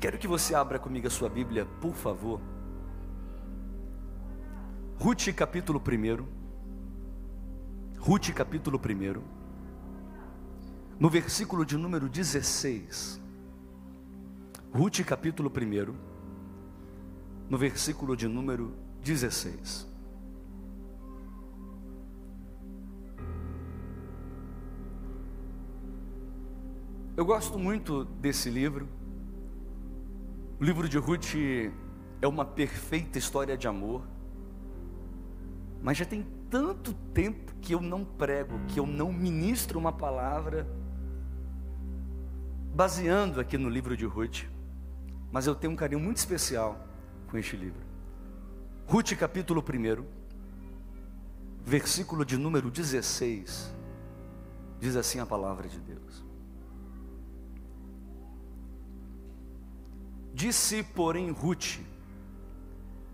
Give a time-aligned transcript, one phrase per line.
[0.00, 2.40] Quero que você abra comigo a sua Bíblia, por favor.
[4.98, 6.26] Ruth capítulo 1.
[7.98, 9.22] Ruth capítulo 1.
[10.98, 13.20] No versículo de número 16.
[14.72, 15.94] Ruth capítulo 1.
[17.50, 18.74] No versículo de número
[19.04, 19.86] 16.
[27.18, 28.99] Eu gosto muito desse livro.
[30.60, 31.36] O livro de Ruth
[32.20, 34.06] é uma perfeita história de amor.
[35.82, 40.68] Mas já tem tanto tempo que eu não prego, que eu não ministro uma palavra
[42.74, 44.44] baseando aqui no livro de Ruth.
[45.32, 46.86] Mas eu tenho um carinho muito especial
[47.30, 47.80] com este livro.
[48.86, 50.04] Ruth capítulo 1,
[51.64, 53.74] versículo de número 16,
[54.78, 56.29] diz assim a palavra de Deus.
[60.32, 61.78] Disse, porém, Ruth: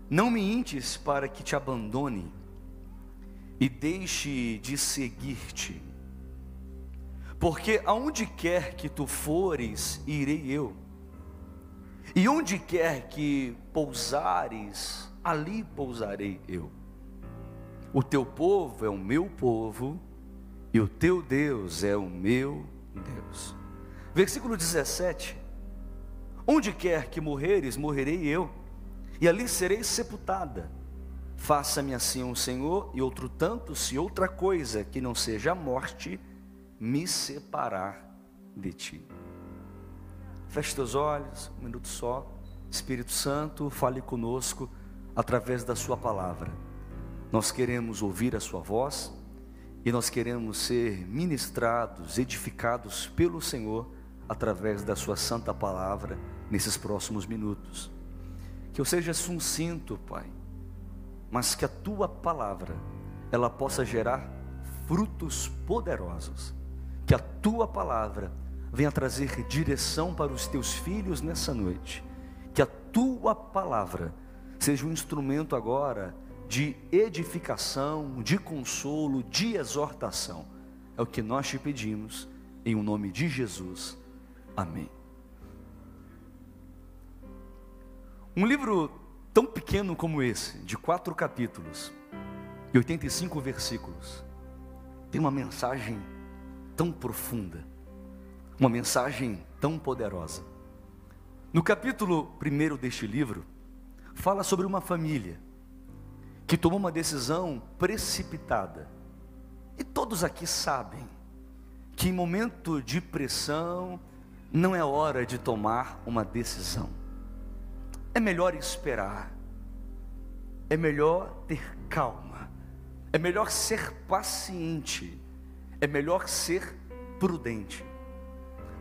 [0.09, 2.31] Não me intes para que te abandone
[3.59, 5.81] e deixe de seguir-te,
[7.39, 10.75] porque aonde quer que tu fores, irei eu,
[12.15, 16.71] e onde quer que pousares, ali pousarei eu.
[17.93, 19.99] O teu povo é o meu povo,
[20.71, 23.55] e o teu Deus é o meu Deus.
[24.13, 25.46] Versículo 17
[26.49, 28.49] Onde quer que morreres, morrerei eu,
[29.19, 30.71] e ali serei sepultada.
[31.35, 36.17] Faça-me assim um Senhor, e outro tanto, se outra coisa que não seja a morte
[36.79, 38.17] me separar
[38.55, 39.05] de ti.
[40.47, 42.33] Feche teus olhos, um minuto só.
[42.71, 44.69] Espírito Santo, fale conosco
[45.13, 46.49] através da Sua palavra.
[47.29, 49.13] Nós queremos ouvir a Sua voz
[49.83, 53.91] e nós queremos ser ministrados, edificados pelo Senhor
[54.29, 56.17] através da Sua santa palavra
[56.49, 57.91] nesses próximos minutos.
[58.73, 60.25] Que eu seja sucinto, Pai,
[61.31, 62.75] mas que a tua palavra
[63.31, 64.29] ela possa gerar
[64.85, 66.53] frutos poderosos.
[67.05, 68.31] Que a tua palavra
[68.71, 72.03] venha trazer direção para os teus filhos nessa noite.
[72.53, 74.13] Que a tua palavra
[74.59, 76.15] seja um instrumento agora
[76.47, 80.45] de edificação, de consolo, de exortação.
[80.97, 82.27] É o que nós te pedimos,
[82.65, 83.97] em o nome de Jesus.
[84.55, 84.96] Amém.
[88.37, 88.91] Um livro
[89.33, 91.91] tão pequeno como esse, de quatro capítulos
[92.71, 94.23] e 85 versículos,
[95.09, 95.99] tem uma mensagem
[96.75, 97.65] tão profunda,
[98.59, 100.43] uma mensagem tão poderosa.
[101.51, 103.43] No capítulo primeiro deste livro,
[104.13, 105.39] fala sobre uma família
[106.45, 108.87] que tomou uma decisão precipitada.
[109.79, 111.09] E todos aqui sabem
[111.95, 113.99] que em momento de pressão
[114.53, 116.96] não é hora de tomar uma decisão.
[118.17, 119.31] É melhor esperar,
[120.71, 122.49] é melhor ter calma,
[123.13, 125.21] é melhor ser paciente,
[125.79, 126.63] é melhor ser
[127.19, 127.85] prudente.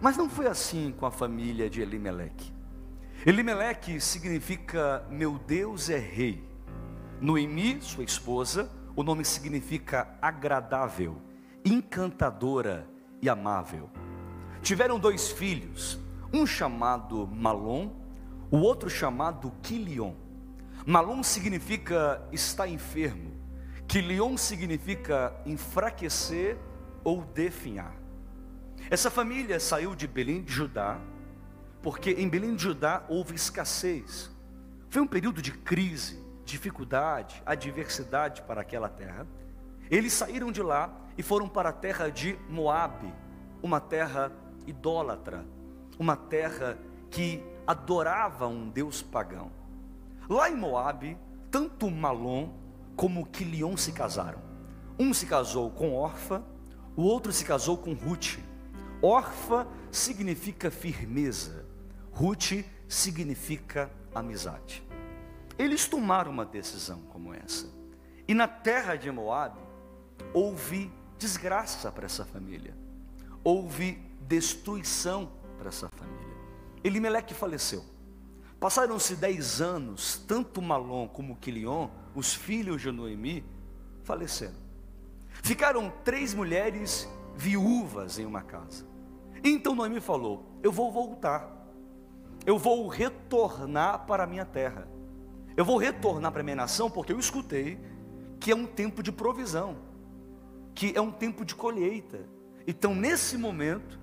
[0.01, 2.51] Mas não foi assim com a família de Elimeleque.
[3.27, 6.43] Elimeleque significa meu Deus é rei.
[7.21, 11.21] Noemi, sua esposa, o nome significa agradável,
[11.63, 12.89] encantadora
[13.21, 13.91] e amável.
[14.63, 16.01] Tiveram dois filhos,
[16.33, 18.06] um chamado Malom
[18.51, 20.15] o outro chamado Quilion.
[20.87, 23.33] Malom significa estar enfermo.
[23.89, 26.57] Quilion significa enfraquecer
[27.03, 27.95] ou definhar.
[28.91, 31.01] Essa família saiu de Belém de Judá,
[31.83, 34.31] porque em Belém de Judá houve escassez.
[34.89, 39.27] Foi um período de crise, dificuldade, adversidade para aquela terra.
[39.91, 43.13] Eles saíram de lá e foram para a terra de Moabe,
[43.63, 44.31] uma terra
[44.67, 45.45] idólatra,
[45.99, 46.79] uma terra
[47.11, 49.51] que adorava um deus pagão.
[50.29, 51.19] Lá em Moabe,
[51.51, 52.51] tanto Malom
[52.95, 54.41] como Quilion se casaram.
[54.99, 56.43] Um se casou com Orfa,
[56.97, 58.39] o outro se casou com Ruth.
[59.03, 61.67] Orfa significa firmeza,
[62.11, 64.83] Ruth significa amizade.
[65.59, 67.69] Eles tomaram uma decisão como essa.
[68.27, 69.61] E na terra de Moabe
[70.33, 72.77] houve desgraça para essa família.
[73.45, 76.26] Houve destruição para essa família.
[76.85, 77.85] Elimeleque faleceu.
[78.59, 83.45] Passaram-se dez anos, tanto Malom como Quilion, os filhos de Noemi,
[84.03, 84.55] faleceram.
[85.43, 88.87] Ficaram três mulheres viúvas em uma casa.
[89.45, 91.69] Então Noemi falou: Eu vou voltar,
[92.47, 94.89] eu vou retornar para a minha terra,
[95.57, 97.79] eu vou retornar para a minha nação, porque eu escutei
[98.41, 99.77] que é um tempo de provisão,
[100.75, 102.21] que é um tempo de colheita.
[102.67, 103.99] Então, nesse momento,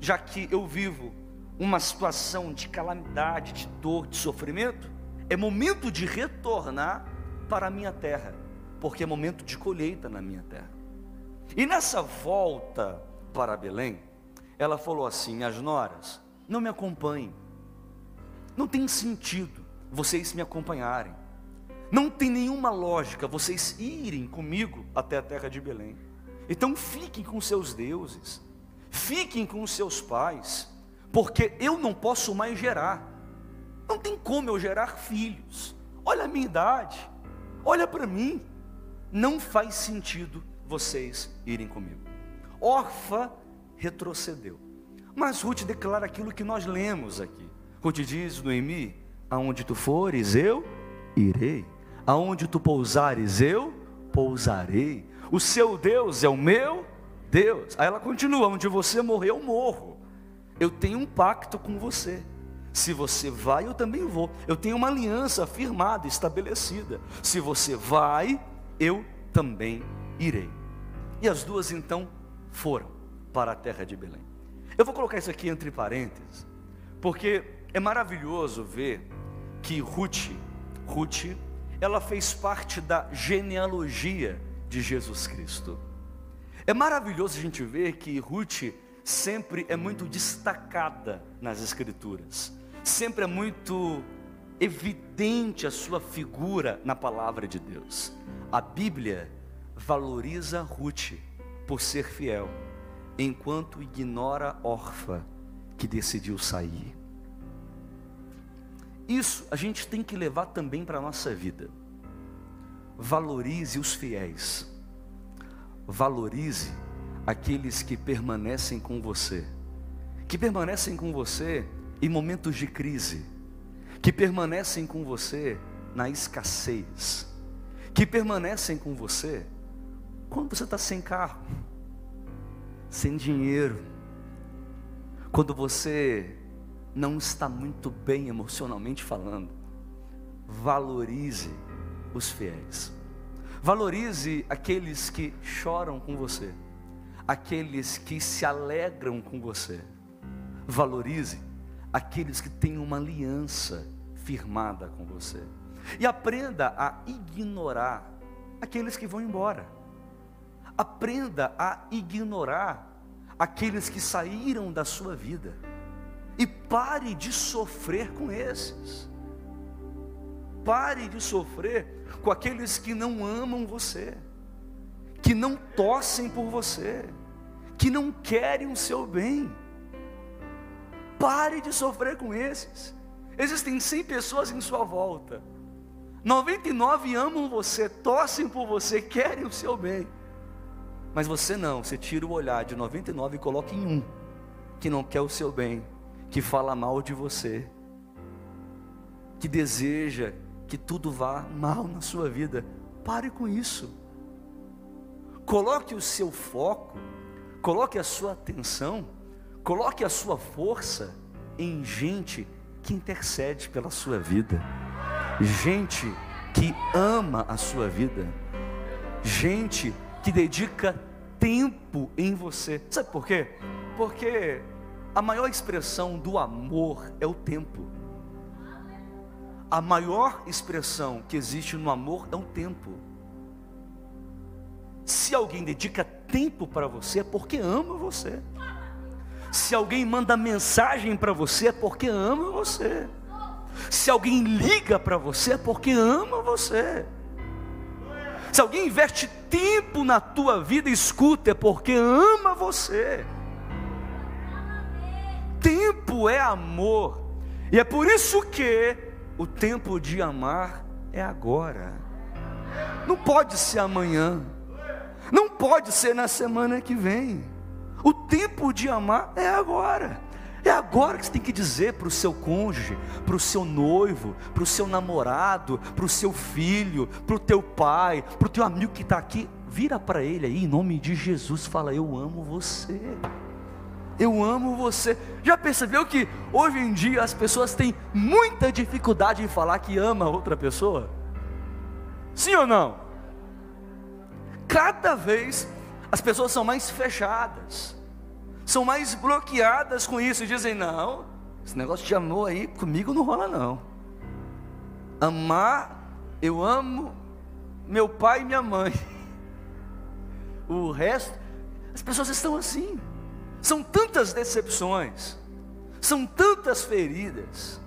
[0.00, 1.12] já que eu vivo
[1.58, 4.90] uma situação de calamidade, de dor, de sofrimento,
[5.28, 7.06] é momento de retornar
[7.48, 8.34] para a minha terra,
[8.80, 10.70] porque é momento de colheita na minha terra.
[11.56, 13.02] E nessa volta
[13.32, 14.00] para Belém,
[14.58, 17.34] ela falou assim: Minhas noras, não me acompanhem,
[18.56, 21.14] não tem sentido vocês me acompanharem,
[21.90, 25.96] não tem nenhuma lógica vocês irem comigo até a terra de Belém.
[26.48, 28.40] Então fiquem com seus deuses,
[28.90, 30.68] fiquem com seus pais,
[31.12, 33.06] porque eu não posso mais gerar.
[33.88, 35.74] Não tem como eu gerar filhos.
[36.04, 37.10] Olha a minha idade,
[37.64, 38.42] olha para mim.
[39.10, 42.00] Não faz sentido vocês irem comigo.
[42.60, 43.32] Orfa
[43.76, 44.60] retrocedeu.
[45.14, 47.48] Mas Ruth declara aquilo que nós lemos aqui.
[47.82, 48.94] Ruth diz, Noemi,
[49.30, 50.64] aonde tu fores, eu
[51.16, 51.64] irei.
[52.06, 53.72] Aonde tu pousares, eu
[54.12, 55.08] pousarei.
[55.30, 56.86] O seu Deus é o meu
[57.30, 57.74] Deus.
[57.78, 59.97] Aí ela continua: onde você morreu, eu morro.
[60.60, 62.22] Eu tenho um pacto com você.
[62.72, 64.30] Se você vai, eu também vou.
[64.46, 67.00] Eu tenho uma aliança firmada, estabelecida.
[67.22, 68.40] Se você vai,
[68.78, 69.82] eu também
[70.18, 70.50] irei.
[71.20, 72.08] E as duas então
[72.50, 72.88] foram
[73.32, 74.22] para a terra de Belém.
[74.76, 76.46] Eu vou colocar isso aqui entre parênteses,
[77.00, 77.44] porque
[77.74, 79.08] é maravilhoso ver
[79.60, 80.30] que Ruth,
[80.86, 81.36] Ruth,
[81.80, 85.78] ela fez parte da genealogia de Jesus Cristo.
[86.66, 88.72] É maravilhoso a gente ver que Ruth
[89.08, 92.52] sempre é muito destacada nas Escrituras,
[92.84, 94.02] sempre é muito
[94.60, 98.12] evidente a sua figura na palavra de Deus.
[98.52, 99.30] A Bíblia
[99.74, 101.14] valoriza Ruth
[101.66, 102.50] por ser fiel,
[103.18, 105.24] enquanto ignora Orfa,
[105.78, 106.94] que decidiu sair.
[109.08, 111.70] Isso a gente tem que levar também para a nossa vida.
[112.98, 114.70] Valorize os fiéis,
[115.86, 116.70] valorize
[117.28, 119.44] aqueles que permanecem com você,
[120.26, 121.62] que permanecem com você
[122.00, 123.22] em momentos de crise,
[124.00, 125.58] que permanecem com você
[125.94, 127.28] na escassez,
[127.92, 129.44] que permanecem com você
[130.30, 131.42] quando você está sem carro,
[132.88, 133.78] sem dinheiro,
[135.30, 136.34] quando você
[136.94, 139.50] não está muito bem emocionalmente falando,
[140.46, 141.50] valorize
[142.14, 142.90] os fiéis,
[143.62, 146.54] valorize aqueles que choram com você,
[147.28, 149.84] aqueles que se alegram com você,
[150.66, 151.38] valorize
[151.92, 155.42] aqueles que têm uma aliança firmada com você,
[156.00, 158.10] e aprenda a ignorar
[158.60, 159.68] aqueles que vão embora.
[160.76, 162.98] Aprenda a ignorar
[163.38, 165.56] aqueles que saíram da sua vida
[166.38, 169.08] e pare de sofrer com esses.
[170.64, 174.16] Pare de sofrer com aqueles que não amam você,
[175.28, 177.04] que não torcem por você,
[177.76, 179.54] que não querem o seu bem.
[181.18, 182.96] Pare de sofrer com esses.
[183.36, 185.42] Existem 100 pessoas em sua volta.
[186.24, 190.08] 99 amam você, torcem por você, querem o seu bem.
[191.14, 194.02] Mas você não, você tira o olhar de 99 e coloca em um
[194.80, 195.84] que não quer o seu bem,
[196.30, 197.68] que fala mal de você,
[199.38, 200.32] que deseja
[200.66, 202.64] que tudo vá mal na sua vida.
[203.04, 204.07] Pare com isso.
[205.48, 206.98] Coloque o seu foco,
[207.62, 209.08] coloque a sua atenção,
[209.64, 211.14] coloque a sua força
[211.56, 212.46] em gente
[212.82, 214.62] que intercede pela sua vida,
[215.40, 216.04] gente
[216.52, 218.30] que ama a sua vida,
[219.22, 220.94] gente que dedica
[221.40, 222.78] tempo em você.
[222.90, 223.56] Sabe por quê?
[223.96, 224.60] Porque
[225.14, 227.90] a maior expressão do amor é o tempo.
[229.70, 233.08] A maior expressão que existe no amor é o tempo.
[235.28, 238.40] Se alguém dedica tempo para você, é porque ama você.
[239.52, 243.06] Se alguém manda mensagem para você, é porque ama você.
[243.90, 247.04] Se alguém liga para você, é porque ama você.
[248.50, 253.22] Se alguém investe tempo na tua vida, escuta, é porque ama você.
[255.60, 257.20] Tempo é amor.
[257.70, 258.96] E é por isso que
[259.36, 261.92] o tempo de amar é agora.
[263.06, 264.42] Não pode ser amanhã.
[265.58, 267.44] Pode ser na semana que vem.
[268.04, 270.20] O tempo de amar é agora.
[270.64, 274.36] É agora que você tem que dizer para o seu cônjuge, para o seu noivo,
[274.54, 278.64] para o seu namorado, para o seu filho, para o teu pai, para o teu
[278.64, 282.42] amigo que está aqui, vira para ele aí, em nome de Jesus, fala: Eu amo
[282.42, 283.00] você.
[284.18, 285.16] Eu amo você.
[285.44, 290.28] Já percebeu que hoje em dia as pessoas têm muita dificuldade em falar que ama
[290.28, 291.08] outra pessoa?
[292.34, 293.07] Sim ou não?
[294.68, 295.66] Cada vez
[296.12, 297.98] as pessoas são mais fechadas
[298.68, 301.24] são mais bloqueadas com isso e dizem: não,
[301.64, 303.80] Esse negócio de amor aí comigo não rola não.
[305.18, 307.16] Amar, eu amo
[307.86, 308.92] meu pai e minha mãe.
[310.68, 311.32] O resto,
[311.94, 313.00] as pessoas estão assim.
[313.62, 315.34] São tantas decepções,
[315.98, 317.80] são tantas feridas,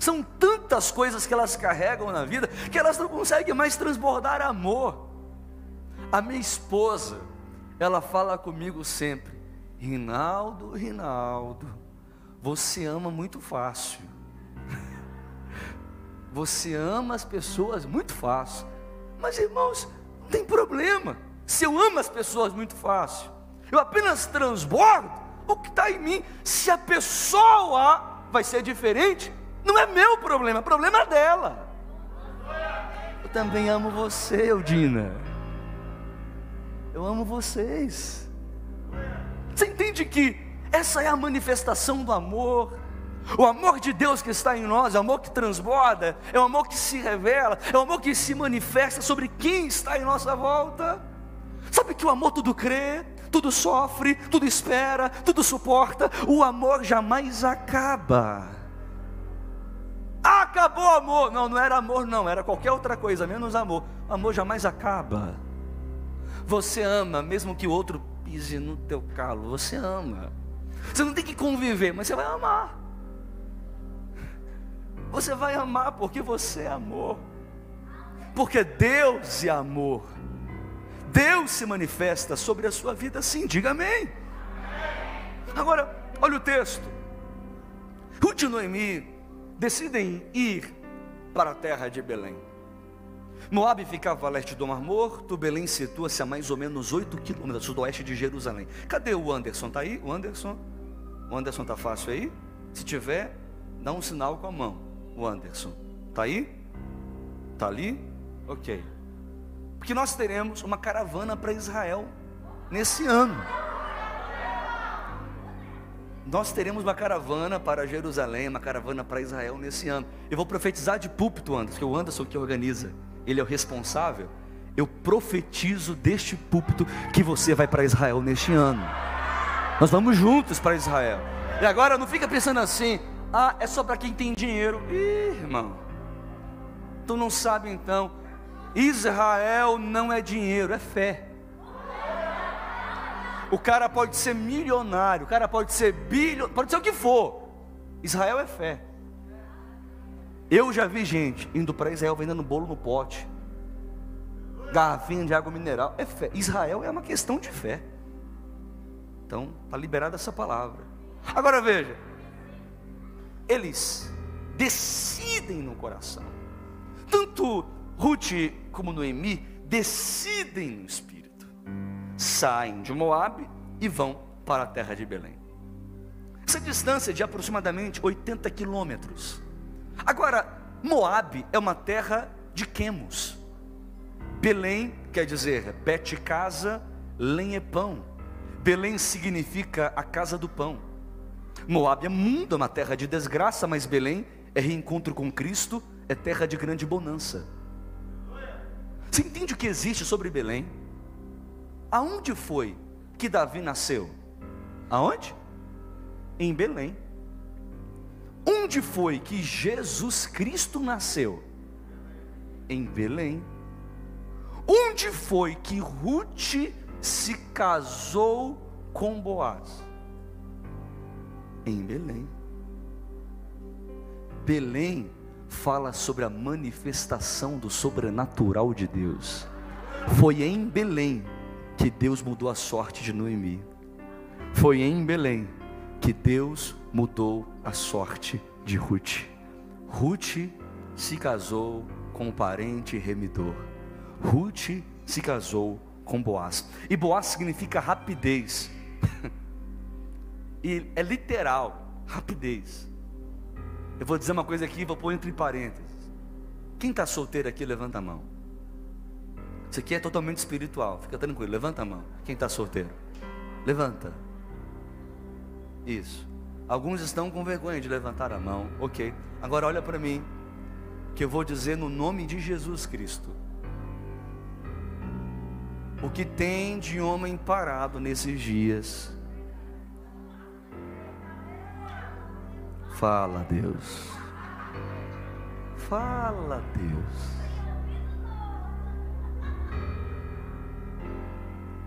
[0.00, 5.03] são tantas coisas que elas carregam na vida que elas não conseguem mais transbordar amor.
[6.14, 7.20] A minha esposa,
[7.76, 9.36] ela fala comigo sempre:
[9.76, 11.66] Rinaldo, Rinaldo,
[12.40, 13.98] você ama muito fácil.
[16.32, 18.64] Você ama as pessoas muito fácil.
[19.18, 19.88] Mas irmãos,
[20.20, 21.16] não tem problema.
[21.46, 23.28] Se eu amo as pessoas muito fácil,
[23.72, 25.10] eu apenas transbordo
[25.48, 26.24] o que está em mim.
[26.44, 29.32] Se a pessoa vai ser diferente,
[29.64, 31.68] não é meu problema, é problema dela.
[33.20, 35.33] Eu também amo você, Eudina.
[36.94, 38.30] Eu amo vocês.
[39.52, 40.36] Você entende que
[40.70, 42.78] essa é a manifestação do amor?
[43.36, 46.42] O amor de Deus que está em nós, é o amor que transborda, é o
[46.42, 50.36] amor que se revela, é o amor que se manifesta sobre quem está em nossa
[50.36, 51.02] volta.
[51.72, 57.42] Sabe que o amor tudo crê, tudo sofre, tudo espera, tudo suporta, o amor jamais
[57.42, 58.50] acaba.
[60.22, 61.32] Acabou o amor.
[61.32, 63.82] Não, não era amor, não, era qualquer outra coisa, menos amor.
[64.08, 65.34] O amor jamais acaba.
[66.46, 70.32] Você ama, mesmo que o outro pise no teu calo, você ama.
[70.92, 72.78] Você não tem que conviver, mas você vai amar.
[75.10, 77.18] Você vai amar porque você é amor.
[78.34, 80.04] Porque Deus é amor.
[81.12, 84.10] Deus se manifesta sobre a sua vida sim, diga amém.
[85.54, 86.82] Agora, olha o texto.
[88.20, 89.14] Ruth e Noemi
[89.56, 90.74] decidem ir
[91.32, 92.36] para a terra de Belém.
[93.50, 97.64] Moab ficava a leste do Mar Morto, Belém situa-se a mais ou menos 8 quilômetros
[97.64, 98.66] sudoeste de Jerusalém.
[98.88, 99.68] Cadê o Anderson?
[99.68, 100.00] Está aí?
[100.02, 100.56] O Anderson?
[101.30, 102.32] O Anderson está fácil aí?
[102.72, 103.36] Se tiver,
[103.82, 104.78] dá um sinal com a mão.
[105.16, 105.72] O Anderson.
[106.08, 106.54] Está aí?
[107.52, 108.00] Está ali?
[108.48, 108.82] Ok.
[109.78, 112.06] Porque nós teremos uma caravana para Israel
[112.70, 113.36] nesse ano.
[116.26, 120.06] Nós teremos uma caravana para Jerusalém, uma caravana para Israel nesse ano.
[120.30, 122.92] Eu vou profetizar de púlpito, Anderson, que é o Anderson que organiza,
[123.26, 124.28] ele é o responsável.
[124.76, 128.82] Eu profetizo deste púlpito que você vai para Israel neste ano.
[129.80, 131.20] Nós vamos juntos para Israel.
[131.60, 133.00] E agora não fica pensando assim,
[133.32, 134.82] ah, é só para quem tem dinheiro.
[134.90, 135.76] Ih, irmão,
[137.06, 138.24] tu não sabe então
[138.74, 141.28] Israel não é dinheiro, é fé.
[143.50, 147.42] O cara pode ser milionário, o cara pode ser bilhões, pode ser o que for.
[148.02, 148.80] Israel é fé.
[150.50, 153.26] Eu já vi gente indo para Israel vendendo bolo no pote,
[154.72, 155.94] garrafinha de água mineral.
[155.96, 156.30] É fé.
[156.34, 157.82] Israel é uma questão de fé.
[159.26, 160.84] Então, está liberada essa palavra.
[161.34, 161.96] Agora veja,
[163.48, 164.12] eles
[164.56, 166.24] decidem no coração,
[167.10, 167.64] tanto
[167.96, 169.36] Ruth como Noemi
[169.66, 171.46] decidem no espírito,
[172.16, 173.48] saem de Moab
[173.80, 175.38] e vão para a terra de Belém.
[176.46, 179.42] Essa distância de aproximadamente 80 quilômetros.
[180.04, 180.46] Agora,
[180.82, 183.38] Moab é uma terra de quemos.
[184.40, 186.82] Belém quer dizer bete casa,
[187.18, 188.04] lenha é pão.
[188.62, 190.78] Belém significa a casa do pão.
[191.66, 196.14] Moab é mundo, é uma terra de desgraça, mas Belém é reencontro com Cristo, é
[196.14, 197.46] terra de grande bonança.
[199.10, 200.66] Você entende o que existe sobre Belém?
[201.90, 202.76] Aonde foi
[203.16, 204.10] que Davi nasceu?
[204.90, 205.34] Aonde?
[206.38, 206.96] Em Belém.
[208.46, 211.42] Onde foi que Jesus Cristo nasceu?
[212.68, 213.42] Em Belém.
[214.66, 218.58] Onde foi que Ruth se casou
[218.92, 219.82] com Boaz?
[221.64, 222.28] Em Belém.
[224.44, 225.10] Belém
[225.48, 229.46] fala sobre a manifestação do sobrenatural de Deus.
[230.18, 231.24] Foi em Belém
[231.76, 233.62] que Deus mudou a sorte de Noemi.
[234.52, 235.48] Foi em Belém
[236.00, 239.26] que Deus mudou a sorte de Ruth.
[239.88, 240.48] Ruth
[240.94, 243.52] se casou com o parente remidor.
[244.22, 246.70] Ruth se casou com Boaz.
[246.88, 248.70] E Boaz significa rapidez.
[250.62, 252.88] e é literal, rapidez.
[253.98, 256.12] Eu vou dizer uma coisa aqui, vou pôr entre parênteses.
[256.78, 258.22] Quem está solteiro aqui, levanta a mão.
[259.68, 262.04] Isso aqui é totalmente espiritual, fica tranquilo, levanta a mão.
[262.24, 262.90] Quem está solteiro?
[263.66, 264.12] Levanta.
[265.84, 266.33] Isso.
[266.68, 269.12] Alguns estão com vergonha de levantar a mão, ok.
[269.42, 270.22] Agora olha para mim,
[271.14, 273.30] que eu vou dizer no nome de Jesus Cristo.
[276.02, 279.14] O que tem de homem parado nesses dias
[282.94, 284.12] Fala, Deus.
[285.76, 287.36] Fala, Deus.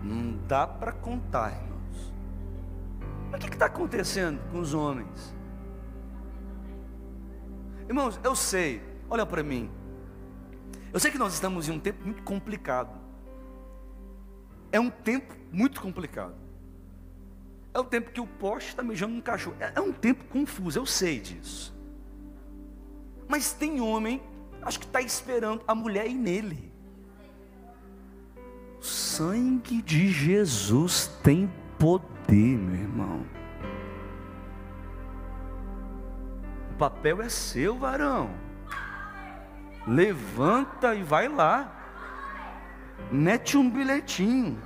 [0.02, 1.77] Não dá para contar, irmãos.
[3.30, 5.34] Mas o que está acontecendo com os homens?
[7.88, 9.70] Irmãos, eu sei, olha para mim.
[10.92, 12.98] Eu sei que nós estamos em um tempo muito complicado.
[14.70, 16.34] É um tempo muito complicado.
[17.72, 19.56] É o tempo que o poste está mijando no cachorro.
[19.60, 21.74] É, é um tempo confuso, eu sei disso.
[23.26, 24.22] Mas tem homem,
[24.62, 26.72] acho que está esperando a mulher ir nele.
[28.80, 33.24] O sangue de Jesus tem poder, meu irmão.
[36.72, 38.30] O papel é seu, varão.
[39.86, 41.72] Levanta e vai lá.
[43.10, 44.58] Mete um bilhetinho.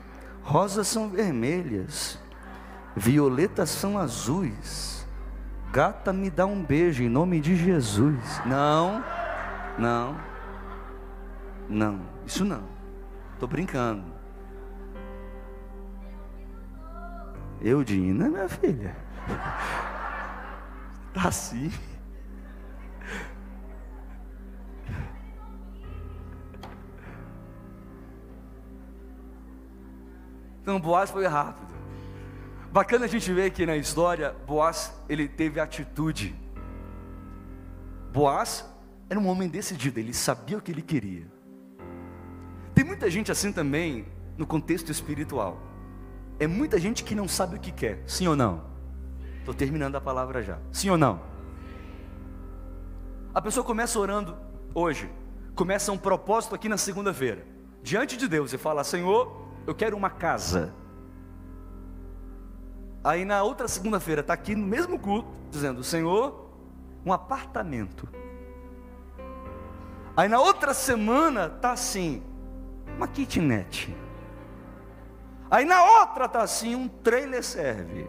[0.42, 2.18] Rosas são vermelhas,
[2.96, 5.06] violetas são azuis.
[5.72, 8.42] Gata, me dá um beijo em nome de Jesus.
[8.44, 9.02] Não,
[9.78, 10.16] não,
[11.68, 12.64] não, isso não.
[13.34, 14.21] Estou brincando.
[17.62, 18.96] Eudina, minha filha.
[21.14, 21.70] Tá assim.
[30.62, 31.72] Então Boaz foi rápido.
[32.72, 36.34] Bacana a gente ver aqui na história, Boaz, ele teve atitude.
[38.12, 38.64] Boaz
[39.10, 41.26] era um homem decidido, ele sabia o que ele queria.
[42.74, 44.06] Tem muita gente assim também
[44.38, 45.71] no contexto espiritual.
[46.42, 48.64] É muita gente que não sabe o que quer, sim ou não?
[49.38, 50.58] Estou terminando a palavra já.
[50.72, 51.20] Sim ou não?
[53.32, 54.36] A pessoa começa orando
[54.74, 55.08] hoje,
[55.54, 57.46] começa um propósito aqui na segunda-feira,
[57.80, 60.74] diante de Deus, e fala: Senhor, eu quero uma casa.
[63.04, 66.50] Aí na outra segunda-feira está aqui no mesmo culto, dizendo: Senhor,
[67.06, 68.08] um apartamento.
[70.16, 72.20] Aí na outra semana está assim,
[72.96, 73.94] uma kitnet.
[75.52, 78.08] Aí na outra está assim, um trailer serve.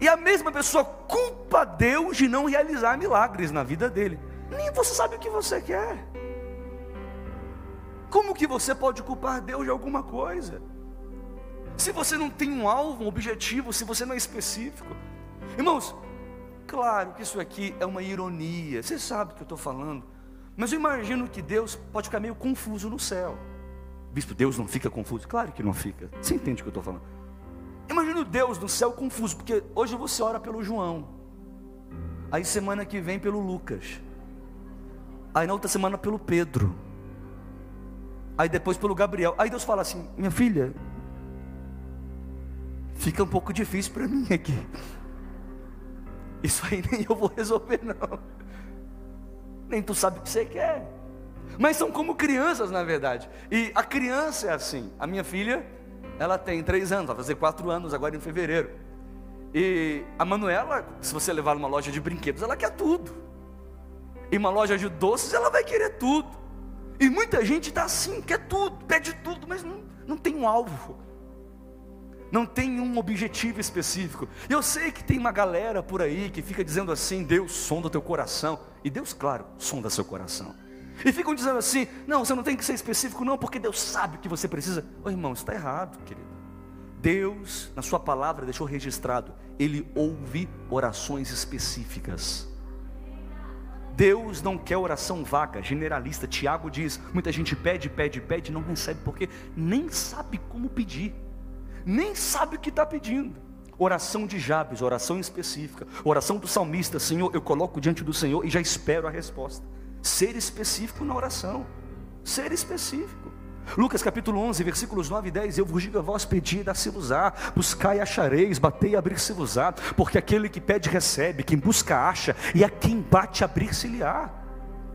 [0.00, 4.20] E a mesma pessoa culpa Deus de não realizar milagres na vida dele.
[4.48, 6.06] Nem você sabe o que você quer.
[8.08, 10.62] Como que você pode culpar Deus de alguma coisa?
[11.76, 14.94] Se você não tem um alvo, um objetivo, se você não é específico.
[15.58, 15.92] Irmãos,
[16.68, 20.04] claro que isso aqui é uma ironia, você sabe o que eu estou falando.
[20.56, 23.36] Mas eu imagino que Deus pode ficar meio confuso no céu.
[24.14, 25.28] Bispo, Deus não fica confuso?
[25.28, 26.08] Claro que não fica.
[26.22, 27.02] Você entende o que eu estou falando?
[27.90, 31.06] Imagino Deus no céu confuso, porque hoje você ora pelo João.
[32.32, 34.00] Aí semana que vem pelo Lucas.
[35.34, 36.74] Aí na outra semana pelo Pedro
[38.36, 39.34] aí depois pelo Gabriel.
[39.38, 40.74] Aí Deus fala assim: minha filha,
[42.94, 44.54] fica um pouco difícil para mim aqui.
[46.42, 48.18] Isso aí nem eu vou resolver, não.
[49.68, 50.86] Nem tu sabe o que você quer.
[51.58, 53.28] Mas são como crianças, na verdade.
[53.50, 54.92] E a criança é assim.
[54.98, 55.64] A minha filha,
[56.18, 58.70] ela tem três anos, vai fazer quatro anos agora em fevereiro.
[59.54, 63.14] E a Manuela, se você levar numa loja de brinquedos, ela quer tudo.
[64.30, 66.28] E uma loja de doces, ela vai querer tudo.
[66.98, 70.96] E muita gente está assim, quer tudo, pede tudo, mas não, não tem um alvo,
[72.30, 74.28] não tem um objetivo específico.
[74.48, 77.88] E eu sei que tem uma galera por aí que fica dizendo assim: Deus sonda
[77.88, 78.58] teu coração.
[78.82, 80.52] E Deus, claro, sonda seu coração.
[81.04, 84.16] E ficam dizendo assim: não, você não tem que ser específico, não, porque Deus sabe
[84.16, 84.84] o que você precisa.
[85.02, 86.26] Ô irmão, está errado, querido.
[87.00, 92.48] Deus, na Sua palavra, deixou registrado: Ele ouve orações específicas.
[93.96, 96.26] Deus não quer oração vaga, generalista.
[96.26, 101.14] Tiago diz: muita gente pede, pede, pede, não recebe, porque nem sabe como pedir,
[101.84, 103.42] nem sabe o que está pedindo.
[103.76, 108.50] Oração de Jabes, oração específica, oração do salmista, Senhor, eu coloco diante do Senhor e
[108.50, 109.66] já espero a resposta.
[110.04, 111.66] Ser específico na oração,
[112.22, 113.32] ser específico.
[113.74, 117.32] Lucas capítulo 11, versículos 9 e 10: Eu vos digo a vós, pedi e dá-se-vos-á,
[117.56, 122.62] buscai e achareis, batei e abrir-se-vos-á, porque aquele que pede recebe, quem busca acha, e
[122.62, 124.43] a quem bate abrir-se-lhe-á.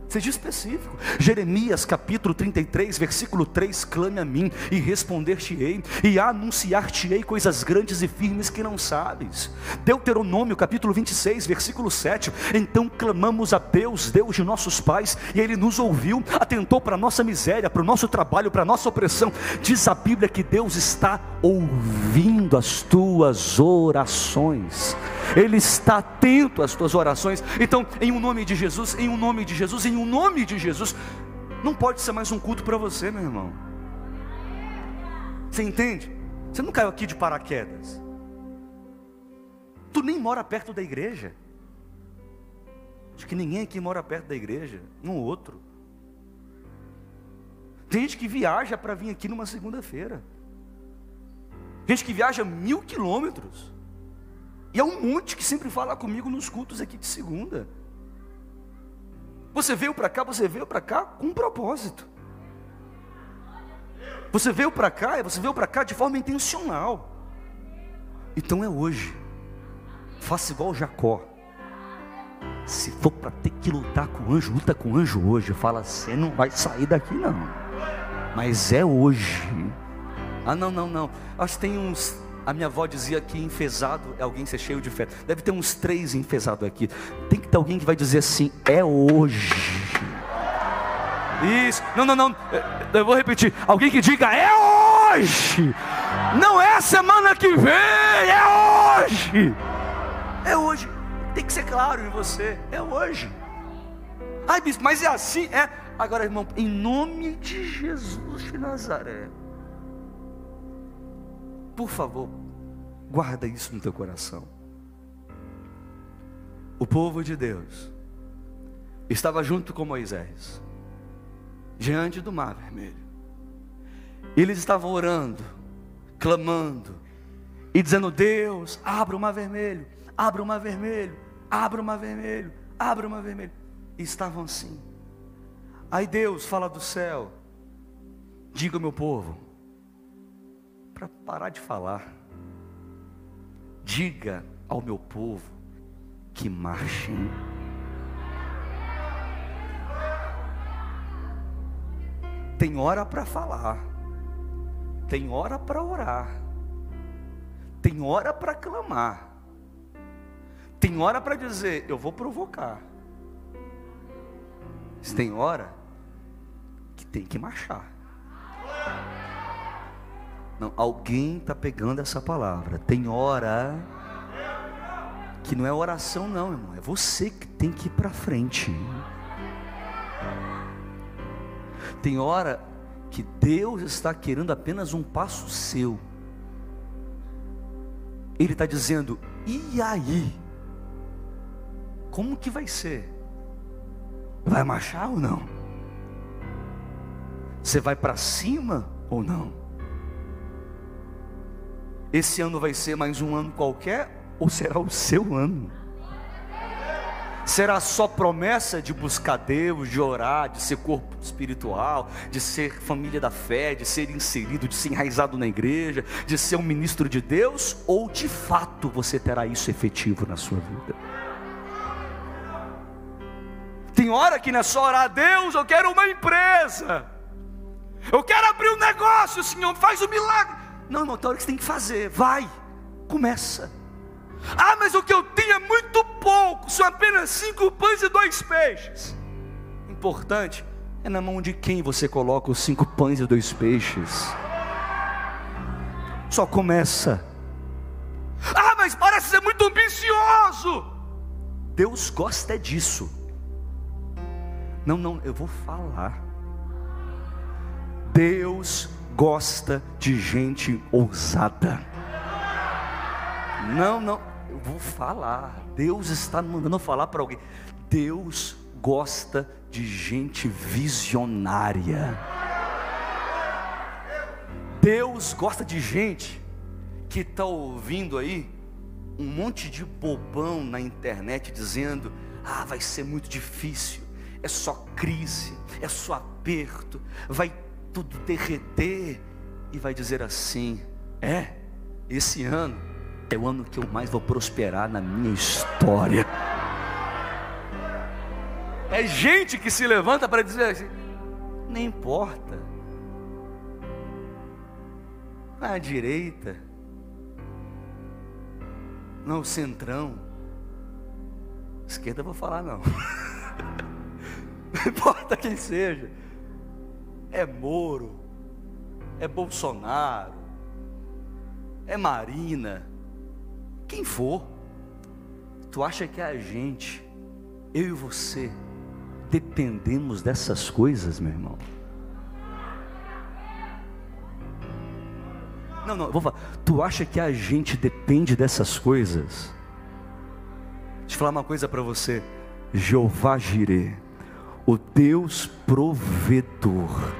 [0.09, 0.97] Seja específico.
[1.19, 8.07] Jeremias capítulo 33, versículo 3: Clame a mim e responder-te-ei, e anunciar-te-ei coisas grandes e
[8.07, 9.51] firmes que não sabes.
[9.85, 15.55] Deuteronômio capítulo 26, versículo 7: Então clamamos a Deus, Deus de nossos pais, e Ele
[15.55, 19.31] nos ouviu, atentou para a nossa miséria, para o nosso trabalho, para a nossa opressão.
[19.61, 24.97] Diz a Bíblia que Deus está ouvindo as tuas orações.
[25.35, 27.43] Ele está atento às tuas orações.
[27.59, 30.57] Então, em um nome de Jesus, em um nome de Jesus, em um nome de
[30.57, 30.95] Jesus,
[31.63, 33.53] não pode ser mais um culto para você, meu irmão.
[35.51, 36.11] Você entende?
[36.51, 38.01] Você não caiu aqui de paraquedas.
[39.91, 41.33] Tu nem mora perto da igreja.
[43.15, 45.59] Acho que ninguém aqui mora perto da igreja, um ou outro.
[47.89, 50.23] Tem gente que viaja para vir aqui numa segunda-feira.
[51.87, 53.73] Gente que viaja mil quilômetros.
[54.73, 57.67] E é um monte que sempre fala comigo nos cultos aqui de segunda.
[59.53, 62.07] Você veio para cá, você veio para cá com um propósito.
[64.31, 67.09] Você veio para cá, você veio para cá de forma intencional.
[68.35, 69.15] Então é hoje.
[70.19, 71.21] Faça igual Jacó.
[72.65, 75.53] Se for para ter que lutar com o anjo, luta com o anjo hoje.
[75.53, 77.35] Fala, você não vai sair daqui não.
[78.35, 79.43] Mas é hoje.
[80.45, 81.09] Ah, não, não, não.
[81.37, 82.15] Acho que tem uns.
[82.49, 85.07] A minha avó dizia que enfesado é alguém ser cheio de fé.
[85.27, 86.89] Deve ter uns três enfesados aqui.
[87.29, 89.53] Tem que ter alguém que vai dizer assim: é hoje.
[91.67, 91.83] Isso.
[91.95, 92.35] Não, não, não.
[92.91, 93.53] Eu vou repetir.
[93.67, 94.49] Alguém que diga: é
[95.13, 95.75] hoje.
[96.41, 99.55] Não é semana que vem, é hoje.
[100.43, 100.89] É hoje.
[101.35, 102.57] Tem que ser claro em você.
[102.71, 103.31] É hoje.
[104.47, 105.45] Ai, bispo, mas é assim?
[105.51, 105.69] É.
[105.99, 109.29] Agora, irmão, em nome de Jesus de Nazaré.
[111.75, 112.27] Por favor,
[113.09, 114.47] guarda isso no teu coração.
[116.77, 117.91] O povo de Deus
[119.09, 120.61] estava junto com Moisés,
[121.77, 123.09] diante do mar vermelho.
[124.37, 125.43] Eles estavam orando,
[126.19, 126.95] clamando
[127.73, 131.17] e dizendo: Deus, abra o mar vermelho, abra o mar vermelho,
[131.49, 133.51] abra o mar vermelho, abra o mar vermelho.
[133.97, 134.79] E estavam assim.
[135.91, 137.31] Aí Deus fala do céu:
[138.53, 139.37] diga ao meu povo,
[140.93, 142.18] para parar de falar,
[143.89, 145.51] diga ao meu povo
[146.31, 147.27] que marchem.
[152.59, 153.83] Tem hora para falar,
[155.07, 156.29] tem hora para orar,
[157.81, 159.27] tem hora para clamar,
[160.79, 162.79] tem hora para dizer: eu vou provocar.
[165.15, 165.73] tem hora
[166.95, 167.98] que tem que marchar.
[170.59, 172.79] Não, alguém está pegando essa palavra.
[172.79, 173.75] Tem hora
[175.43, 176.75] que não é oração, não, irmão.
[176.75, 178.75] É você que tem que ir para frente.
[182.01, 182.61] Tem hora
[183.09, 185.97] que Deus está querendo apenas um passo seu.
[188.37, 190.37] Ele está dizendo: e aí?
[192.11, 193.09] Como que vai ser?
[194.45, 195.41] Vai marchar ou não?
[197.63, 199.58] Você vai para cima ou não?
[202.11, 205.71] Esse ano vai ser mais um ano qualquer ou será o seu ano?
[207.45, 213.19] Será só promessa de buscar Deus, de orar, de ser corpo espiritual, de ser família
[213.19, 217.21] da fé, de ser inserido, de ser enraizado na igreja, de ser um ministro de
[217.21, 217.77] Deus?
[217.87, 220.95] Ou de fato você terá isso efetivo na sua vida?
[223.95, 227.05] Tem hora que não é só orar a Deus, eu quero uma empresa.
[228.11, 230.58] Eu quero abrir um negócio, Senhor, faz um milagre.
[230.89, 232.09] Não, irmão, tem hora que você tem que fazer.
[232.09, 232.49] Vai,
[233.07, 233.71] começa.
[234.57, 238.41] Ah, mas o que eu tenho é muito pouco, são apenas cinco pães e dois
[238.41, 239.15] peixes.
[239.89, 240.65] Importante
[241.03, 244.27] é na mão de quem você coloca os cinco pães e dois peixes.
[246.29, 247.23] Só começa.
[248.55, 250.85] Ah, mas parece ser muito ambicioso.
[251.75, 253.09] Deus gosta disso.
[254.85, 256.21] Não, não, eu vou falar.
[258.13, 261.85] Deus gosta de gente ousada.
[263.75, 265.61] Não, não, eu vou falar.
[265.75, 267.37] Deus está mandando falar para alguém.
[267.89, 272.17] Deus gosta de gente visionária.
[274.81, 276.41] Deus gosta de gente
[277.09, 278.49] que está ouvindo aí
[279.19, 282.09] um monte de bobão na internet dizendo:
[282.45, 284.01] ah, vai ser muito difícil,
[284.41, 287.51] é só crise, é só aperto, vai
[287.93, 289.21] tudo derreter,
[289.71, 290.81] e vai dizer assim:
[291.21, 291.53] é,
[292.09, 292.77] esse ano
[293.29, 296.25] é o ano que eu mais vou prosperar na minha história.
[298.91, 300.89] É gente que se levanta para dizer assim:
[301.69, 302.59] nem importa.
[305.61, 306.55] À direita,
[309.25, 310.17] não, centrão.
[311.87, 312.79] Esquerda eu vou falar não.
[314.73, 316.09] não importa quem seja.
[317.31, 318.19] É Moro,
[319.19, 320.33] é Bolsonaro,
[321.85, 322.87] é Marina,
[323.87, 324.43] quem for,
[325.71, 327.03] tu acha que a gente,
[327.73, 328.51] eu e você,
[329.29, 331.57] dependemos dessas coisas, meu irmão?
[335.85, 336.37] Não, não, vou falar.
[336.63, 339.51] Tu acha que a gente depende dessas coisas?
[340.99, 342.21] Deixa eu falar uma coisa para você.
[342.71, 343.97] Jeová Jireh,
[344.69, 347.11] o Deus provedor,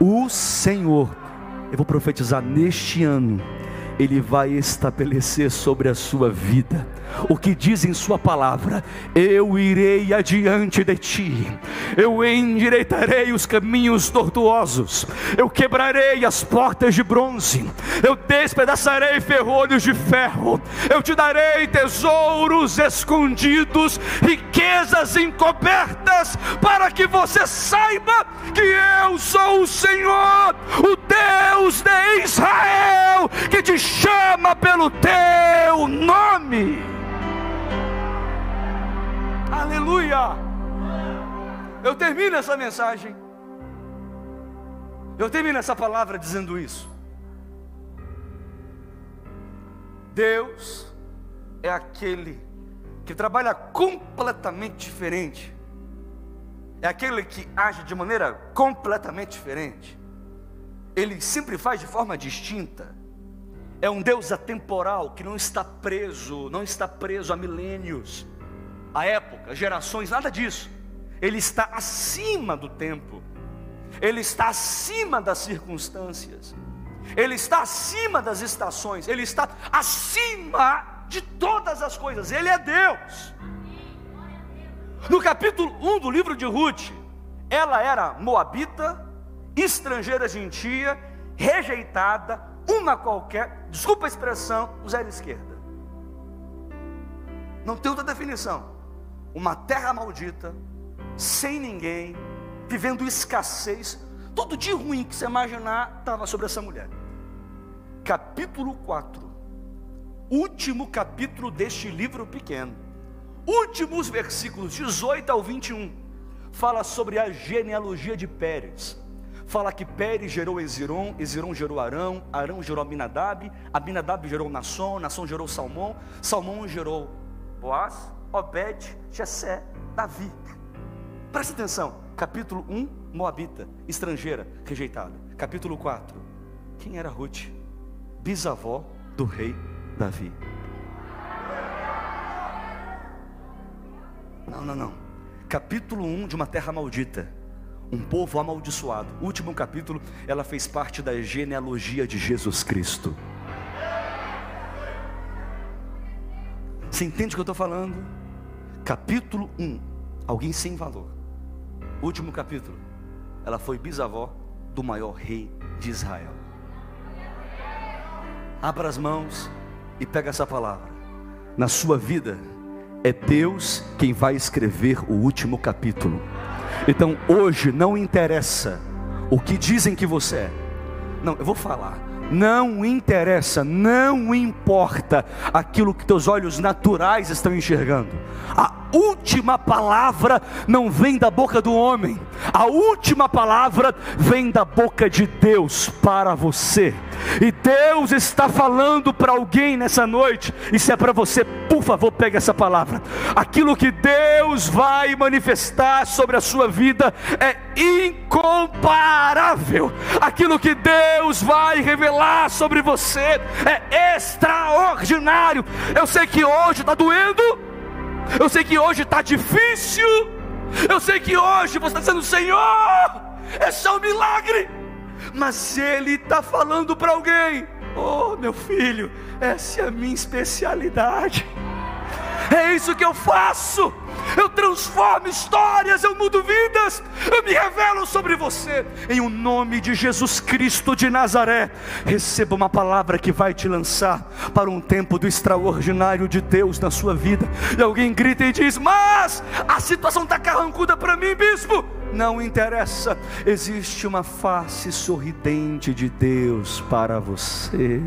[0.00, 1.14] o Senhor.
[1.70, 3.40] Eu vou profetizar neste ano
[3.98, 6.86] ele vai estabelecer sobre a sua vida.
[7.28, 11.46] O que diz em Sua palavra: Eu irei adiante de ti,
[11.96, 17.68] eu endireitarei os caminhos tortuosos, eu quebrarei as portas de bronze,
[18.06, 27.46] eu despedaçarei ferrolhos de ferro, eu te darei tesouros escondidos, riquezas encobertas, para que você
[27.46, 35.88] saiba que eu sou o Senhor, o Deus de Israel, que te chama pelo teu
[35.88, 36.95] nome.
[39.50, 40.36] Aleluia!
[41.82, 43.14] Eu termino essa mensagem.
[45.18, 46.88] Eu termino essa palavra dizendo isso.
[50.12, 50.92] Deus
[51.62, 52.40] é aquele
[53.04, 55.54] que trabalha completamente diferente.
[56.82, 59.98] É aquele que age de maneira completamente diferente.
[60.94, 62.94] Ele sempre faz de forma distinta
[63.80, 68.26] é um Deus atemporal que não está preso, não está preso a milênios,
[68.96, 70.70] a época, gerações, nada disso.
[71.20, 73.22] Ele está acima do tempo.
[74.00, 76.54] Ele está acima das circunstâncias.
[77.14, 79.06] Ele está acima das estações.
[79.06, 82.32] Ele está acima de todas as coisas.
[82.32, 83.34] Ele é Deus.
[85.10, 86.90] No capítulo 1 do livro de Ruth,
[87.50, 89.06] ela era moabita,
[89.54, 90.98] estrangeira gentia,
[91.36, 95.54] rejeitada, uma qualquer, desculpa a expressão, zero esquerda.
[97.62, 98.75] Não tem outra definição.
[99.36, 100.54] Uma terra maldita,
[101.14, 102.16] sem ninguém,
[102.66, 104.02] vivendo escassez,
[104.34, 106.88] todo dia ruim que você imaginar estava sobre essa mulher.
[108.02, 109.30] Capítulo 4,
[110.30, 112.74] último capítulo deste livro pequeno,
[113.46, 115.92] últimos versículos 18 ao 21,
[116.50, 118.98] fala sobre a genealogia de Pérez.
[119.46, 125.26] Fala que Pérez gerou Eziron, Eziron gerou Arão, Arão gerou Aminadab, Aminadab gerou Nasson, Nasson
[125.26, 127.10] gerou Salmão, Salmão gerou
[127.60, 129.62] Boaz, Obed, Jessé,
[129.94, 130.30] Davi.
[131.32, 135.14] Presta atenção, capítulo 1, Moabita, estrangeira, rejeitada.
[135.38, 136.20] Capítulo 4,
[136.78, 137.48] quem era Ruth?
[138.20, 138.84] Bisavó
[139.16, 139.54] do rei
[139.98, 140.30] Davi.
[144.46, 144.92] Não, não, não.
[145.48, 147.34] Capítulo 1 de uma terra maldita
[147.90, 149.08] um povo amaldiçoado.
[149.22, 153.16] Último capítulo, ela fez parte da genealogia de Jesus Cristo.
[156.90, 158.15] Você entende o que eu estou falando?
[158.86, 159.80] Capítulo 1,
[160.28, 161.08] alguém sem valor.
[162.00, 162.78] Último capítulo,
[163.44, 164.32] ela foi bisavó
[164.76, 166.30] do maior rei de Israel.
[168.62, 169.50] Abra as mãos
[169.98, 170.88] e pega essa palavra.
[171.56, 172.38] Na sua vida,
[173.02, 176.22] é Deus quem vai escrever o último capítulo.
[176.86, 178.80] Então hoje não interessa
[179.28, 180.50] o que dizem que você é.
[181.24, 181.98] Não, eu vou falar.
[182.30, 188.08] Não interessa, não importa aquilo que teus olhos naturais estão enxergando.
[188.56, 192.18] A última palavra não vem da boca do homem,
[192.52, 196.94] a última palavra vem da boca de Deus para você.
[197.40, 202.12] E Deus está falando para alguém nessa noite, e se é para você, por favor,
[202.12, 203.02] pegue essa palavra.
[203.34, 209.92] Aquilo que Deus vai manifestar sobre a sua vida é incomparável.
[210.20, 215.64] Aquilo que Deus vai revelar sobre você é extraordinário.
[215.94, 217.42] Eu sei que hoje está doendo,
[218.40, 220.08] eu sei que hoje está difícil,
[220.88, 223.22] eu sei que hoje você está dizendo, Senhor,
[223.66, 224.68] esse é um milagre
[225.34, 231.46] mas Ele está falando para alguém: Oh, meu filho, essa é a minha especialidade.
[232.54, 233.92] É isso que eu faço.
[234.36, 238.84] Eu transformo histórias, eu mudo vidas, eu me revelo sobre você.
[239.08, 241.70] Em o nome de Jesus Cristo de Nazaré,
[242.04, 246.90] receba uma palavra que vai te lançar para um tempo do extraordinário de Deus na
[246.90, 247.48] sua vida.
[247.76, 253.16] E alguém grita e diz: Mas a situação está carrancuda para mim, bispo não interessa,
[253.44, 258.00] existe uma face sorridente de Deus para você.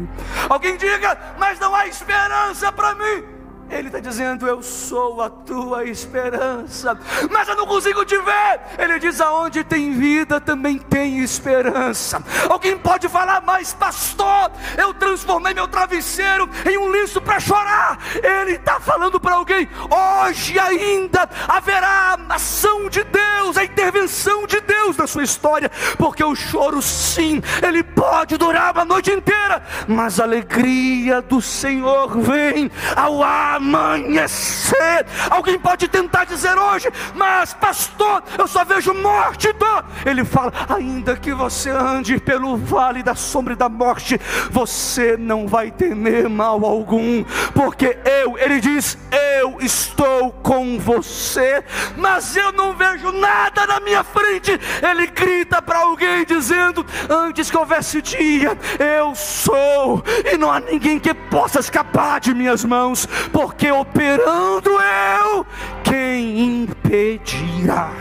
[0.49, 3.38] Alguém diga, mas não há esperança para mim.
[3.69, 6.97] Ele está dizendo: Eu sou a tua esperança,
[7.29, 8.59] mas eu não consigo te ver.
[8.77, 12.23] Ele diz: Aonde tem vida também tem esperança.
[12.49, 17.99] Alguém pode falar, mas pastor, eu transformei meu travesseiro em um lenço para chorar.
[18.15, 24.59] Ele está falando para alguém: Hoje ainda haverá a ação de Deus, a intervenção de
[24.61, 30.19] Deus na sua história, porque o choro, sim, ele pode durar uma noite inteira, mas
[30.19, 33.23] a alegria do Senhor vem ao
[33.59, 35.05] amanhecer.
[35.29, 39.85] Alguém pode tentar dizer hoje, mas pastor, eu só vejo morte e dor.
[40.05, 44.19] Ele fala: ainda que você ande pelo vale da sombra e da morte,
[44.49, 48.97] você não vai temer mal algum, porque eu, ele diz,
[49.39, 51.63] eu estou com você,
[51.97, 54.51] mas eu não vejo nada na minha frente.
[54.81, 60.99] Ele grita para alguém dizendo: Antes que houvesse dia, eu sou, e não há ninguém
[60.99, 63.07] que possa escapar de minhas mãos,
[63.49, 65.43] porque operando eu,
[65.83, 67.91] quem impedirá?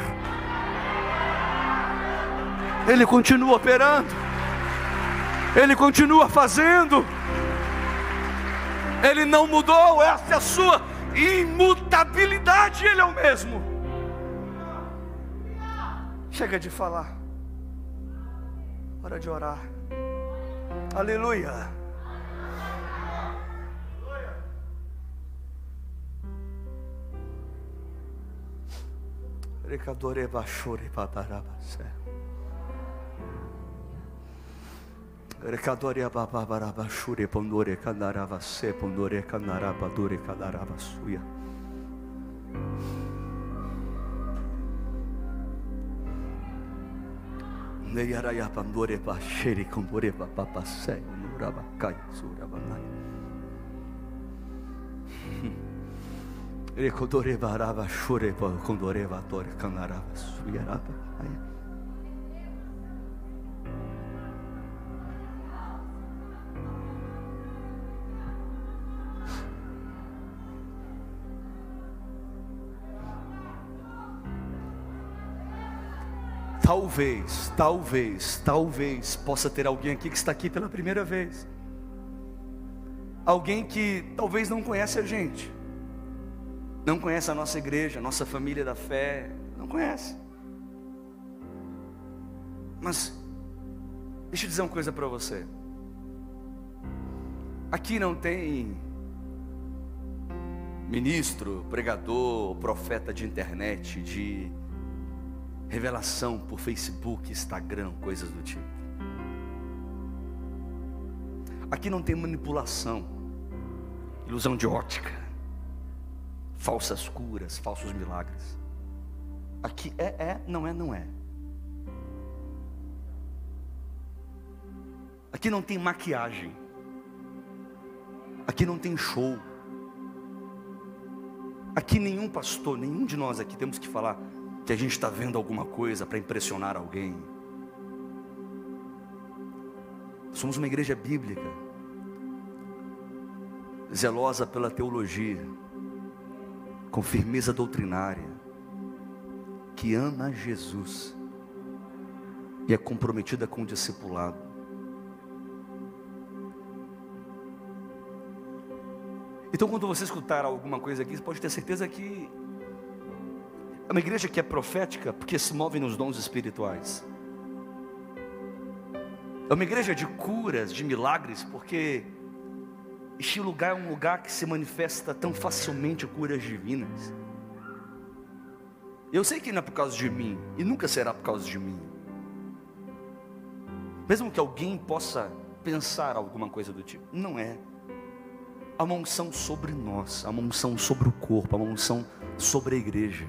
[2.86, 4.08] Ele continua operando,
[5.56, 7.02] Ele continua fazendo,
[9.02, 10.82] Ele não mudou, essa é a sua
[11.14, 13.62] imutabilidade, Ele é o mesmo.
[16.30, 17.16] Chega de falar,
[19.02, 19.60] hora de orar.
[20.94, 21.77] Aleluia.
[29.68, 31.84] Recadoreva shuripabarabase.
[35.42, 38.40] Recadoria babaraba shuri pondore canarava
[38.72, 41.20] pondore canaraba dure canarava suya.
[47.92, 50.64] Ne yaraya pandore pa sheri kompore pa papa.
[76.62, 81.48] Talvez, talvez, talvez possa ter alguém aqui que está aqui pela primeira vez.
[83.26, 85.50] Alguém que talvez não conhece a gente,
[86.88, 90.16] não conhece a nossa igreja, a nossa família da fé, não conhece.
[92.80, 93.12] Mas,
[94.30, 95.46] deixa eu dizer uma coisa para você.
[97.70, 98.74] Aqui não tem
[100.88, 104.50] ministro, pregador, profeta de internet, de
[105.68, 108.64] revelação por Facebook, Instagram, coisas do tipo.
[111.70, 113.06] Aqui não tem manipulação,
[114.26, 115.27] ilusão de ótica,
[116.58, 118.58] falsas curas, falsos milagres.
[119.62, 121.06] Aqui é, é, não é, não é.
[125.32, 126.52] Aqui não tem maquiagem.
[128.46, 129.38] Aqui não tem show.
[131.74, 134.18] Aqui nenhum pastor, nenhum de nós aqui temos que falar,
[134.66, 137.14] que a gente está vendo alguma coisa para impressionar alguém.
[140.32, 141.50] Somos uma igreja bíblica,
[143.94, 145.46] zelosa pela teologia,
[146.90, 148.30] com firmeza doutrinária,
[149.76, 151.16] que ama Jesus
[152.66, 154.48] e é comprometida com o discipulado.
[159.52, 162.30] Então, quando você escutar alguma coisa aqui, você pode ter certeza que
[163.88, 167.04] é uma igreja que é profética porque se move nos dons espirituais.
[169.48, 172.04] É uma igreja de curas, de milagres, porque
[173.18, 177.12] este lugar é um lugar que se manifesta tão facilmente curas divinas.
[179.12, 181.58] Eu sei que não é por causa de mim, e nunca será por causa de
[181.58, 181.80] mim.
[184.08, 185.30] Mesmo que alguém possa
[185.64, 187.58] pensar alguma coisa do tipo, não é.
[188.78, 192.76] Há uma unção sobre nós, há uma unção sobre o corpo, há uma unção sobre
[192.76, 193.26] a igreja.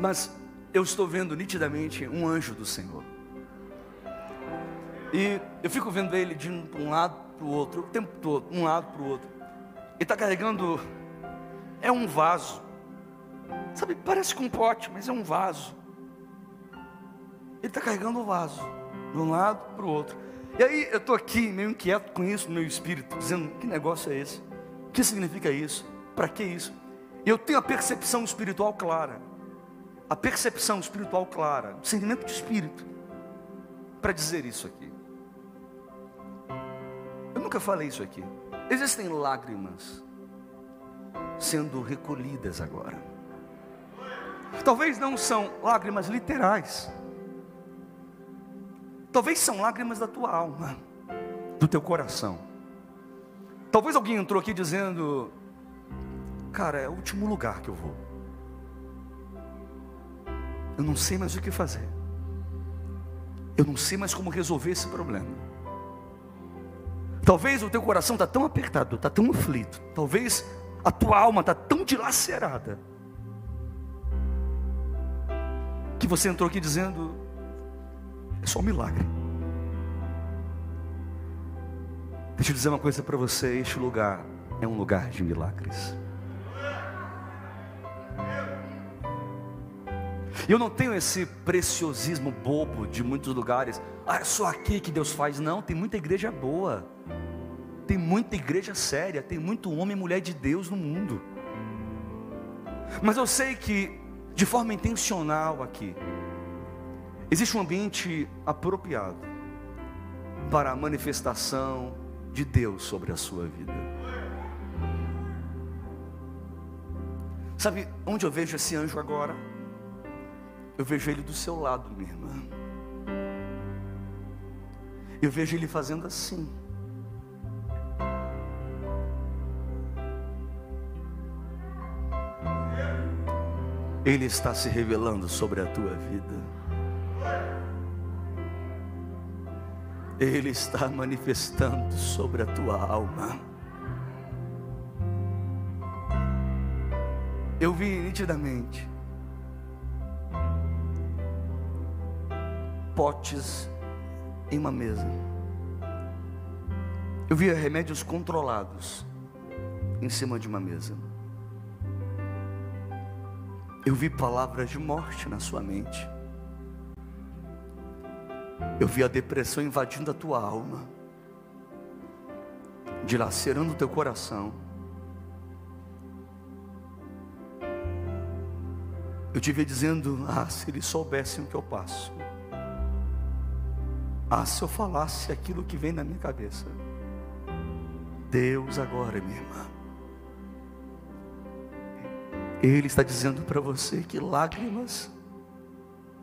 [0.00, 0.34] Mas
[0.72, 3.11] eu estou vendo nitidamente um anjo do Senhor.
[5.12, 8.64] E eu fico vendo ele de um lado para o outro, o tempo todo, um
[8.64, 9.28] lado para o outro.
[9.94, 10.80] Ele está carregando,
[11.80, 12.62] é um vaso.
[13.74, 15.74] Sabe, parece com um pote, mas é um vaso.
[17.58, 18.62] Ele está carregando o vaso,
[19.12, 20.16] de um lado para o outro.
[20.58, 24.10] E aí eu estou aqui meio inquieto com isso no meu espírito, dizendo: que negócio
[24.10, 24.42] é esse?
[24.88, 25.84] O que significa isso?
[26.16, 26.72] Para que isso?
[27.24, 29.20] Eu tenho a percepção espiritual clara
[30.12, 32.84] a percepção espiritual clara, o sentimento de espírito,
[34.02, 34.91] para dizer isso aqui.
[37.52, 38.24] Nunca falei isso aqui.
[38.70, 40.02] Existem lágrimas
[41.38, 42.96] sendo recolhidas agora.
[44.64, 46.90] Talvez não são lágrimas literais.
[49.12, 50.78] Talvez são lágrimas da tua alma,
[51.60, 52.38] do teu coração.
[53.70, 55.30] Talvez alguém entrou aqui dizendo:
[56.52, 57.94] Cara, é o último lugar que eu vou.
[60.78, 61.86] Eu não sei mais o que fazer.
[63.58, 65.51] Eu não sei mais como resolver esse problema.
[67.24, 69.80] Talvez o teu coração está tão apertado, está tão aflito.
[69.94, 70.44] Talvez
[70.84, 72.78] a tua alma está tão dilacerada.
[75.98, 77.14] Que você entrou aqui dizendo:
[78.42, 79.06] é só um milagre.
[82.36, 84.24] Deixa eu dizer uma coisa para você: este lugar
[84.60, 85.94] é um lugar de milagres.
[90.52, 93.80] Eu não tenho esse preciosismo bobo de muitos lugares.
[94.06, 95.40] Ah, é só aqui que Deus faz.
[95.40, 96.86] Não, tem muita igreja boa.
[97.86, 101.22] Tem muita igreja séria, tem muito homem e mulher de Deus no mundo.
[103.02, 103.98] Mas eu sei que,
[104.34, 105.96] de forma intencional aqui,
[107.30, 109.16] existe um ambiente apropriado
[110.50, 111.96] para a manifestação
[112.30, 113.72] de Deus sobre a sua vida.
[117.56, 119.51] Sabe onde eu vejo esse anjo agora?
[120.82, 122.42] Eu vejo ele do seu lado, minha irmã.
[125.22, 126.52] Eu vejo ele fazendo assim.
[134.04, 136.34] Ele está se revelando sobre a tua vida.
[140.18, 143.38] Ele está manifestando sobre a tua alma.
[147.60, 148.90] Eu vi nitidamente
[152.94, 153.68] potes
[154.50, 155.06] em uma mesa.
[157.28, 159.06] Eu via remédios controlados
[160.00, 160.94] em cima de uma mesa.
[163.86, 166.08] Eu vi palavras de morte na sua mente.
[168.78, 170.86] Eu vi a depressão invadindo a tua alma,
[173.04, 174.52] dilacerando o teu coração.
[179.34, 182.12] Eu te vi dizendo: Ah, se eles soubessem o que eu passo.
[184.34, 186.64] Ah, se eu falasse aquilo que vem na minha cabeça.
[188.30, 189.72] Deus agora, minha irmã
[192.62, 195.10] ele está dizendo para você que lágrimas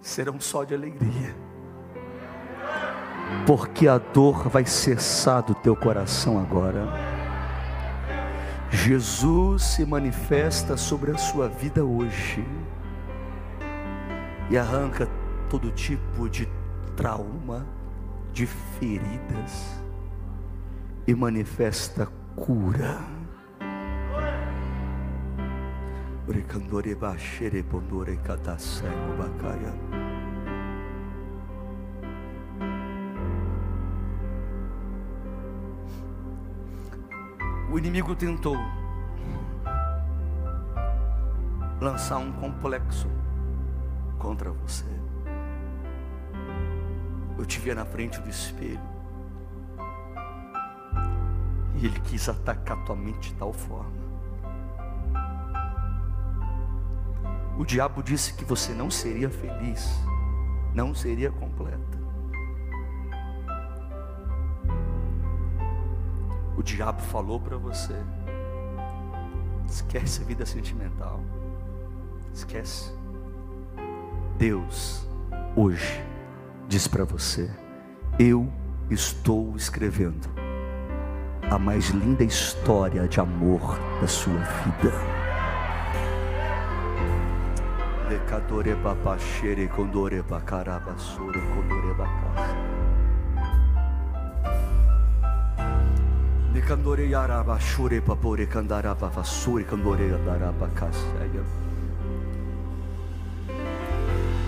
[0.02, 1.36] serão só de alegria,
[3.46, 6.88] porque a dor vai cessar do teu coração agora.
[8.72, 12.46] Jesus se manifesta sobre a sua vida hoje
[14.50, 15.10] e arranca
[15.50, 16.48] todo tipo de
[16.96, 17.66] trauma,
[18.34, 19.82] de feridas
[21.08, 23.00] e manifesta cura.
[37.72, 38.56] O inimigo tentou
[41.82, 43.08] lançar um complexo
[44.18, 44.86] contra você.
[47.40, 48.80] Eu te via na frente do espelho.
[51.76, 54.00] E ele quis atacar tua mente de tal forma
[57.60, 59.94] O diabo disse que você não seria feliz,
[60.74, 62.00] não seria completa.
[66.56, 68.02] O diabo falou para você:
[69.68, 71.20] esquece a vida sentimental,
[72.34, 72.94] esquece.
[74.38, 75.06] Deus,
[75.54, 76.02] hoje,
[76.70, 77.50] diz para você:
[78.20, 78.48] eu
[78.92, 80.30] estou escrevendo
[81.50, 84.94] a mais linda história de amor da sua vida.
[96.54, 100.70] Lekandore yaraba shure papore kandaraba vasure kandore daraba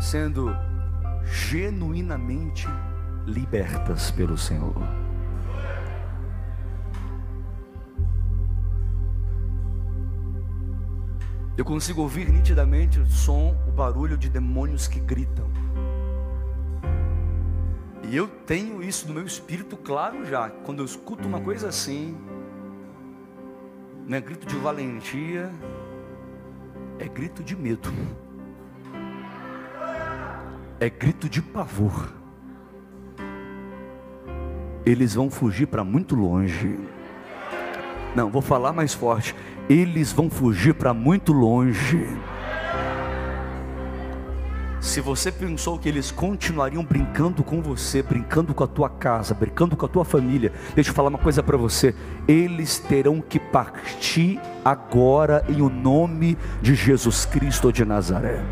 [0.00, 0.50] sendo
[1.24, 2.66] genuinamente
[3.26, 4.74] libertas pelo Senhor.
[11.56, 15.50] Eu consigo ouvir nitidamente o som, o barulho de demônios que gritam.
[18.08, 20.48] E eu tenho isso no meu espírito claro já.
[20.48, 22.16] Quando eu escuto uma coisa assim,
[24.06, 25.52] não é grito de valentia,
[26.98, 27.92] é grito de medo.
[30.80, 32.10] É grito de pavor.
[34.84, 36.80] Eles vão fugir para muito longe.
[38.16, 39.36] Não, vou falar mais forte.
[39.68, 42.08] Eles vão fugir para muito longe.
[44.80, 49.76] Se você pensou que eles continuariam brincando com você, brincando com a tua casa, brincando
[49.76, 51.94] com a tua família, deixa eu falar uma coisa para você:
[52.26, 58.42] eles terão que partir agora em o nome de Jesus Cristo de Nazaré.